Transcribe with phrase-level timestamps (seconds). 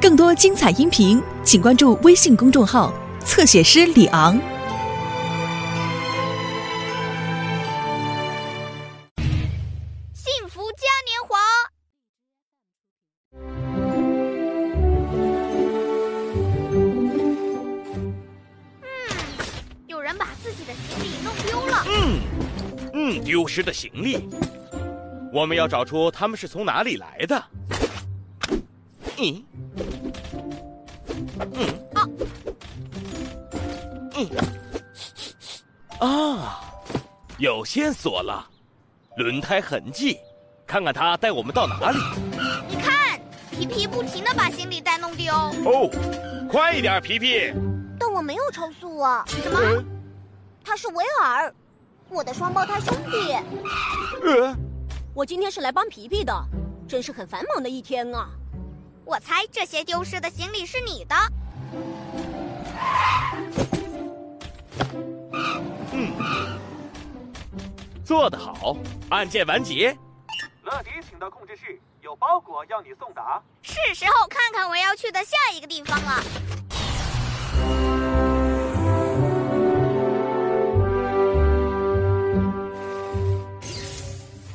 [0.00, 2.92] 更多精彩音频，请关注微信公众号
[3.24, 4.38] “侧写师李昂”。
[10.14, 11.38] 幸福嘉年华。
[18.82, 18.86] 嗯，
[19.86, 21.82] 有人把自己的行李弄丢了。
[21.88, 22.20] 嗯，
[22.92, 24.28] 嗯，丢失的行李，
[25.32, 27.42] 我们要找出他们是从哪里来的。
[29.24, 29.42] 嗯，
[31.54, 32.08] 嗯，啊，
[34.14, 34.28] 嗯，
[35.98, 36.60] 啊，
[37.38, 38.46] 有线索了，
[39.16, 40.18] 轮胎痕迹，
[40.66, 41.98] 看看他带我们到哪里。
[42.68, 43.18] 你看，
[43.50, 45.32] 皮皮不停的把行李袋弄丢。
[45.32, 45.90] 哦，
[46.50, 47.50] 快一点，皮皮。
[47.98, 49.24] 但我没有超速啊！
[49.26, 49.82] 什么？
[50.62, 51.54] 他是维尔，
[52.10, 53.32] 我的双胞胎兄弟。
[54.22, 54.54] 呃，
[55.14, 56.34] 我今天是来帮皮皮的，
[56.86, 58.28] 真是很繁忙的一天啊！
[59.06, 61.14] 我猜这些丢失的行李是你的。
[65.92, 66.58] 嗯，
[68.04, 68.76] 做得好，
[69.10, 69.96] 案件完结。
[70.62, 73.42] 乐迪，请到控制室，有包裹要你送达。
[73.62, 76.22] 是时候看看我要去的下一个地方了。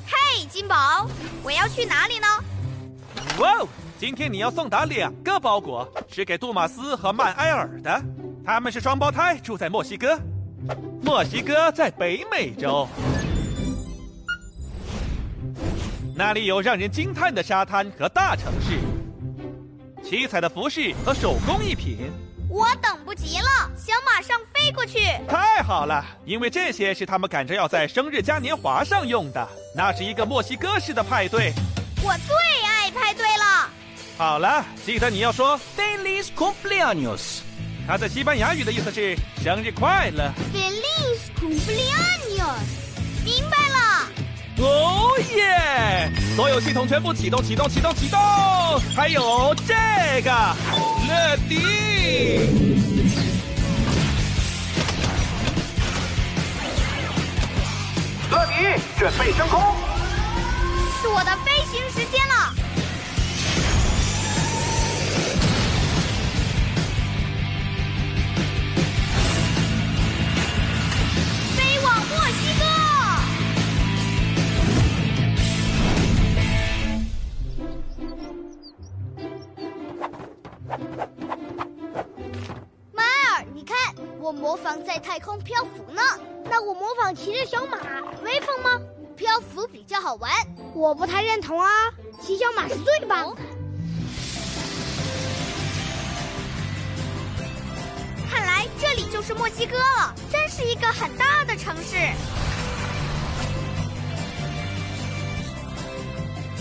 [0.08, 1.08] 嘿，金宝，
[1.44, 2.28] 我要去哪里呢？
[3.38, 3.68] 哇哦，
[4.00, 8.02] 今天你要送达两个包裹，是给杜马斯和曼埃尔的。
[8.46, 10.18] 他们是双胞胎，住在墨西哥。
[11.04, 12.88] 墨西哥在北美洲，
[16.16, 18.80] 那里有让人惊叹的沙滩和大城市，
[20.02, 22.10] 七彩的服饰和手工艺品。
[22.50, 25.00] 我等不及了，想马上飞过去。
[25.28, 29.46] 太好了，因为这些是他们赶着要在生日嘉年华上用的。
[29.76, 31.52] 那是一个墨西哥式的派对。
[32.02, 32.34] 我最
[32.66, 33.29] 爱派对了。
[34.20, 37.40] 好了，记得你要说 “Feliz cumpleaños”，
[37.88, 42.60] 它在西班牙语的意思是“生日快乐 Feliz cumpleaños，
[43.24, 44.12] 明白了。”。
[44.60, 46.12] 哦耶！
[46.36, 48.20] 所有系统全部启动，启动，启动，启动！
[48.94, 49.74] 还有这
[50.22, 50.30] 个，
[51.08, 51.56] 乐迪。
[58.30, 59.62] 乐迪，准备升空。
[61.02, 62.39] 是我的飞行时间了。
[83.60, 83.76] 你看，
[84.22, 86.02] 我模仿在太空漂浮呢。
[86.46, 87.78] 那我模仿骑着小马，
[88.24, 88.80] 威风吗？
[89.18, 90.32] 漂浮比较好玩。
[90.74, 91.70] 我不太认同啊，
[92.22, 93.42] 骑小马是最棒的。
[98.32, 101.98] 看来这里就是墨西哥了，真是一个很大的城市。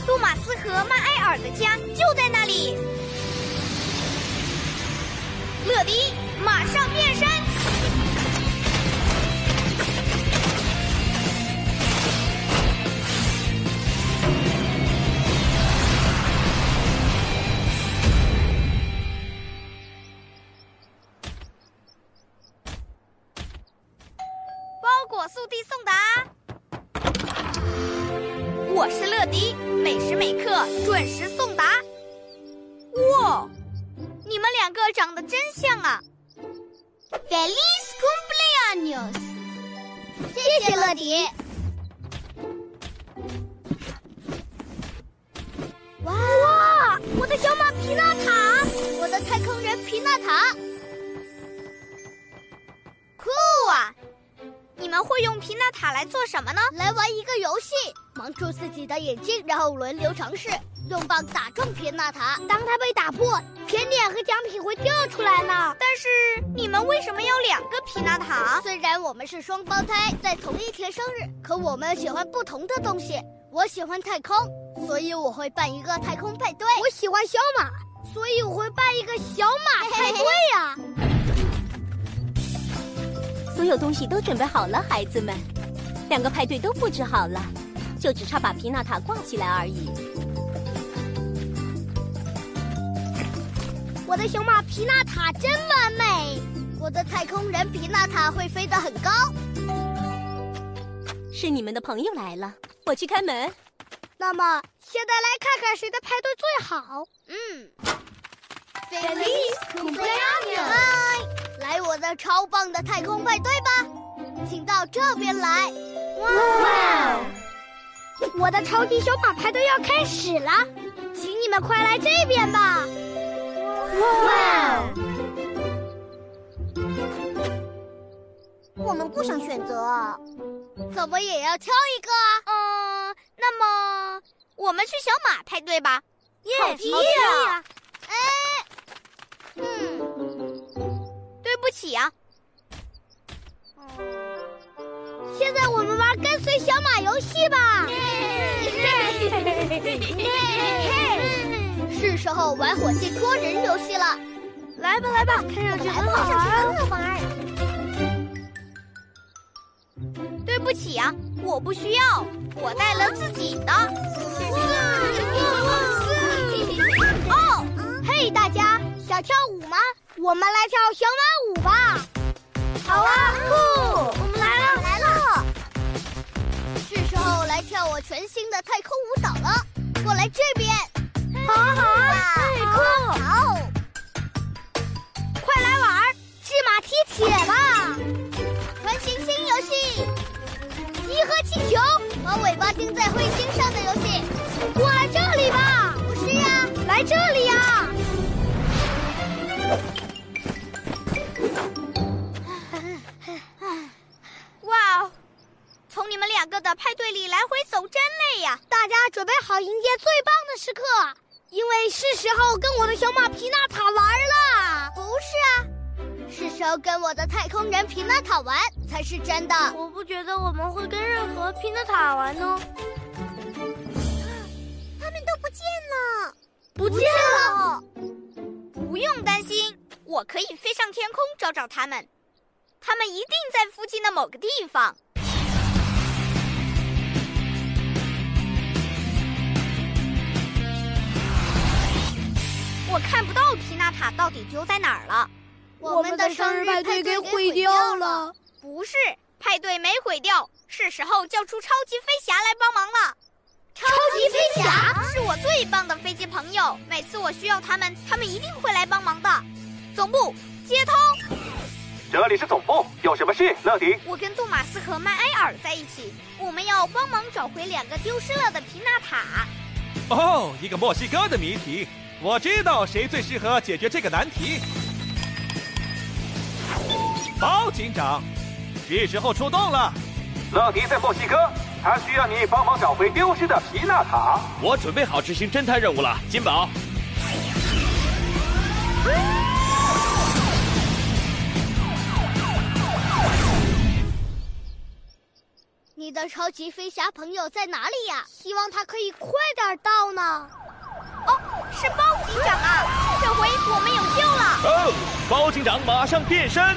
[0.04, 2.76] 杜马斯和曼埃尔的家就在那里。
[5.64, 5.92] 乐迪，
[6.44, 7.28] 马上变身！
[24.80, 25.92] 包裹速递送达。
[28.74, 31.64] 我是乐迪，每时每刻准时送达。
[33.20, 33.48] 哇，
[34.24, 36.00] 你们两个长得真像啊！
[37.10, 39.14] Feliz cumpleaños！
[40.34, 41.26] 谢谢乐迪。
[46.04, 47.00] 哇哇！
[47.18, 48.62] 我的小马皮纳塔，
[49.00, 50.52] 我的太空人皮纳塔，
[53.16, 53.30] 酷
[53.70, 53.94] 啊！
[54.76, 56.60] 你们会用皮纳塔来做什么呢？
[56.72, 57.74] 来玩一个游戏，
[58.16, 60.50] 蒙住自己的眼睛，然后轮流尝试
[60.88, 62.40] 用棒打中皮纳塔。
[62.48, 65.74] 当它被打破，甜点和奖品会掉出来呢。
[65.78, 66.08] 但是
[66.56, 68.60] 你们为什么要两个皮纳塔？
[68.62, 73.20] 虽然我们是双胞胎，在同一天生日，可我们喜欢不同的东西。
[73.50, 74.36] 我喜欢太空，
[74.86, 76.66] 所以我会办一个太空派对。
[76.80, 77.70] 我喜欢小马，
[78.12, 80.20] 所以我会办一个小马派对
[80.54, 80.76] 呀、
[83.56, 85.34] 所有东西都准备好了，孩子们，
[86.08, 87.40] 两个派对都布置好了，
[87.98, 89.90] 就只差把皮纳塔挂起来而已。
[94.08, 96.40] 我的小马皮纳塔真完美，
[96.80, 99.10] 我的太空人皮纳塔会飞得很高。
[101.30, 102.54] 是你们的朋友来了，
[102.86, 103.52] 我去开门。
[104.16, 107.04] 那么现在来看看谁的派对最好。
[107.28, 107.70] 嗯
[108.90, 110.56] ，Feliz cumpleaños！
[110.56, 111.18] 嗨，
[111.60, 113.86] 来我的超棒的太空派对吧，
[114.48, 115.70] 请到这边来。
[116.18, 117.20] 哇！
[118.38, 120.50] 我的超级小马派对要开始了，
[121.14, 122.86] 请你们快来这边吧。
[124.00, 124.84] 哇！
[128.76, 129.74] 我们不想选择，
[130.94, 132.40] 怎么也要挑一个啊？
[132.46, 134.22] 嗯，那么
[134.56, 136.00] 我们去小马派对吧。
[136.62, 137.62] 好主意啊！
[138.08, 138.14] 哎，
[139.56, 139.98] 嗯，
[141.42, 142.10] 对不起啊。
[145.38, 147.86] 现在我们玩跟随小马游戏吧。
[152.18, 154.18] 时候玩火箭捉人游戏了，
[154.78, 156.28] 来吧来吧，看上去很好
[156.90, 157.16] 玩。
[160.44, 162.26] 对不起啊，我不需要，
[162.56, 163.72] 我带了自己的。
[167.30, 167.64] 哦，
[168.04, 169.76] 嘿，大家想跳舞吗？
[170.16, 172.04] 我们来跳小马舞吧。
[172.84, 173.54] 好啊，酷！
[174.20, 175.06] 我们来了来了。
[176.88, 179.64] 是时候来跳我全新的太空舞蹈了，
[180.02, 180.68] 过来这边。
[181.48, 182.76] 好好啊，太酷！
[183.22, 183.56] 好，
[185.40, 186.14] 快来玩
[186.44, 187.96] 芝麻踢铁吧！
[188.84, 190.04] 玩行星游戏，
[191.06, 191.80] 集合气球，
[192.22, 194.22] 把尾巴钉在彗星上的游戏。
[194.74, 195.94] 过来这里吧！
[196.06, 197.88] 不是呀，来这里呀！
[204.60, 205.10] 哇哦，
[205.88, 208.02] 从你们两个的派对里来回走真
[208.36, 208.60] 累呀！
[208.68, 210.82] 大家准备好迎接最棒的时刻，
[211.50, 214.90] 因为是时候跟我的小马皮纳塔玩了。
[214.94, 215.64] 不是啊，
[216.30, 218.56] 是时候跟我的太空人皮纳塔玩
[218.88, 219.54] 才是真的。
[219.74, 222.60] 我不觉得我们会跟任何皮纳塔玩呢。
[225.00, 226.34] 他们都不见了，
[226.74, 227.82] 不见了。
[228.74, 232.06] 不用担心，我可以飞上天空找找他们，
[232.80, 234.94] 他们一定在附近的某个地方。
[242.90, 245.28] 我看不到皮纳塔到底丢在哪儿了。
[245.78, 248.32] 我们的生日派对给毁掉了。
[248.62, 248.96] 不是，
[249.38, 253.14] 派对没毁掉，是时候叫出超级飞侠来帮忙了。
[253.74, 253.86] 超
[254.16, 259.28] 级飞侠是我最棒的飞机朋友，每次我需要他们，他们一定会来帮忙的。
[259.94, 260.34] 总部
[260.66, 260.94] 接通，
[262.10, 263.98] 这里是总部，有什么事，乐迪？
[264.06, 269.46] 我跟杜马斯和曼埃尔在一起，我们要帮忙找回两个丢失了的皮纳塔。
[270.08, 271.86] 哦，一个墨西哥的谜题，
[272.20, 274.60] 我知道谁最适合解决这个难题。
[277.40, 278.20] 包警长，
[278.88, 279.92] 是时候出动了。
[280.52, 281.36] 乐迪在墨西哥，
[281.80, 284.40] 他需要你帮忙找回丢失的皮纳塔。
[284.60, 286.68] 我准备好执行侦探任务了，金宝。
[295.94, 298.24] 你的超级飞侠朋友在哪里呀？
[298.28, 300.50] 希望他可以快点到呢。
[301.78, 302.84] 哦，是包警长啊！
[303.22, 304.42] 这回我们有救了。
[304.64, 304.92] 哦，
[305.28, 306.76] 包警长马上变身。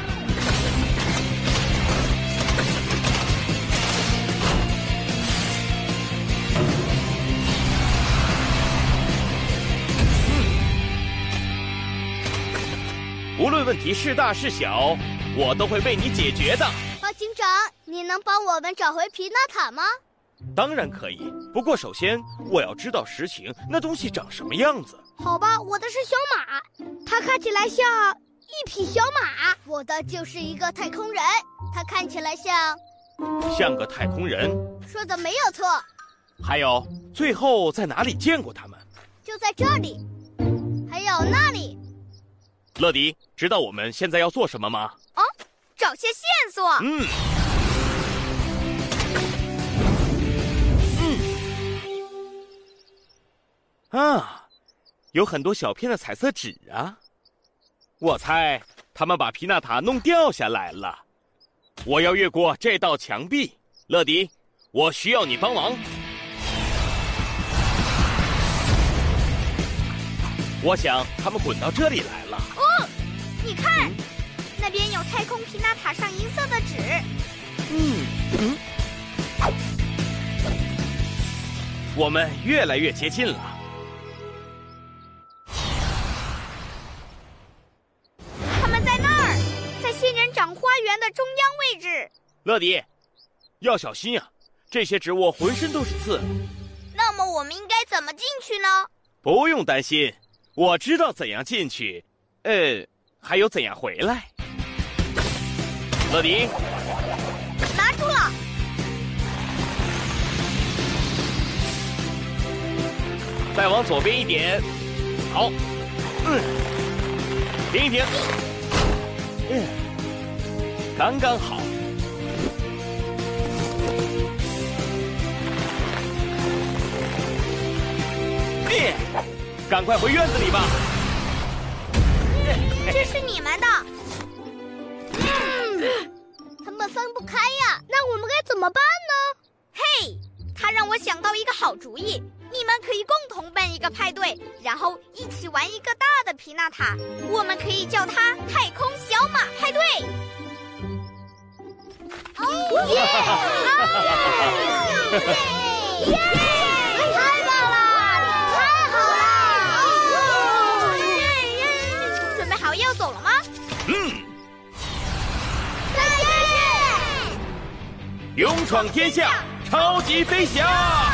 [13.40, 14.96] 无论问题是大是小，
[15.36, 16.70] 我都会为你解决的。
[17.02, 17.48] 包警长，
[17.86, 19.82] 你能帮我们找回皮纳塔吗？
[20.56, 22.20] 当然可以，不过首先
[22.50, 25.00] 我要知道实情，那东西长什么样子。
[25.18, 26.62] 好吧，我的是小马，
[27.06, 27.86] 它看起来像
[28.42, 29.56] 一匹小马。
[29.66, 31.24] 我的就是一个太空人，
[31.74, 32.78] 它看起来像
[33.58, 34.50] 像个太空人。
[34.86, 35.66] 说的没有错，
[36.44, 38.78] 还有，最后在哪里见过他们？
[39.24, 40.06] 就在这里，
[40.90, 41.78] 还有那里。
[42.80, 44.92] 乐迪，知道我们现在要做什么吗？
[45.16, 45.22] 哦，
[45.78, 46.68] 找些线索。
[46.82, 47.06] 嗯。
[53.92, 54.48] 啊，
[55.12, 56.98] 有很多小片的彩色纸啊！
[58.00, 58.62] 我猜
[58.94, 60.98] 他们把皮纳塔弄掉下来了。
[61.84, 63.52] 我要越过这道墙壁，
[63.88, 64.30] 乐迪，
[64.72, 65.78] 我需要你帮忙。
[70.64, 72.38] 我想他们滚到这里来了。
[72.56, 72.88] 哦，
[73.44, 73.92] 你看，
[74.62, 76.78] 那边有太空皮纳塔上银色的纸。
[77.74, 78.06] 嗯
[78.40, 78.58] 嗯，
[81.98, 83.51] 我们越来越接近了。
[92.44, 92.82] 乐迪，
[93.60, 94.28] 要小心呀、
[94.70, 96.20] 这些植物浑身都是刺。
[96.96, 98.68] 那么么我们应该怎么进去呢？
[99.22, 100.12] 不用担心，
[100.56, 102.04] 我知道怎样进去，
[102.42, 102.86] 呃，
[103.22, 104.26] 还有怎样回来。
[106.12, 106.48] 乐迪，
[107.78, 108.32] 拿住了！
[113.56, 114.60] 再往左边一点，
[115.32, 115.52] 好，
[116.26, 116.42] 嗯，
[117.72, 118.04] 停一停，
[119.52, 119.64] 嗯，
[120.98, 121.62] 刚刚好。
[129.70, 130.66] 赶快回院子里吧。
[132.92, 133.68] 这是你们的。
[136.66, 139.14] 他们分不开呀，那我们该怎么办呢？
[139.72, 140.18] 嘿，
[140.54, 142.22] 他让我想到一个好主意，
[142.52, 146.98] 你们可以共同办一个派对，然后一起玩一个大的皮纳塔。
[147.30, 149.82] 我们可以叫它“太空小马派对”。
[152.42, 152.46] 哦
[152.90, 152.96] 耶！
[156.08, 156.16] 耶！
[157.14, 157.76] 太棒了！
[158.54, 158.58] 太
[158.92, 159.16] 好了！
[162.38, 163.30] 准备好要走了吗？
[163.88, 163.92] 嗯，
[165.96, 166.24] 再见！
[168.36, 171.11] 勇闯天下，超级飞侠。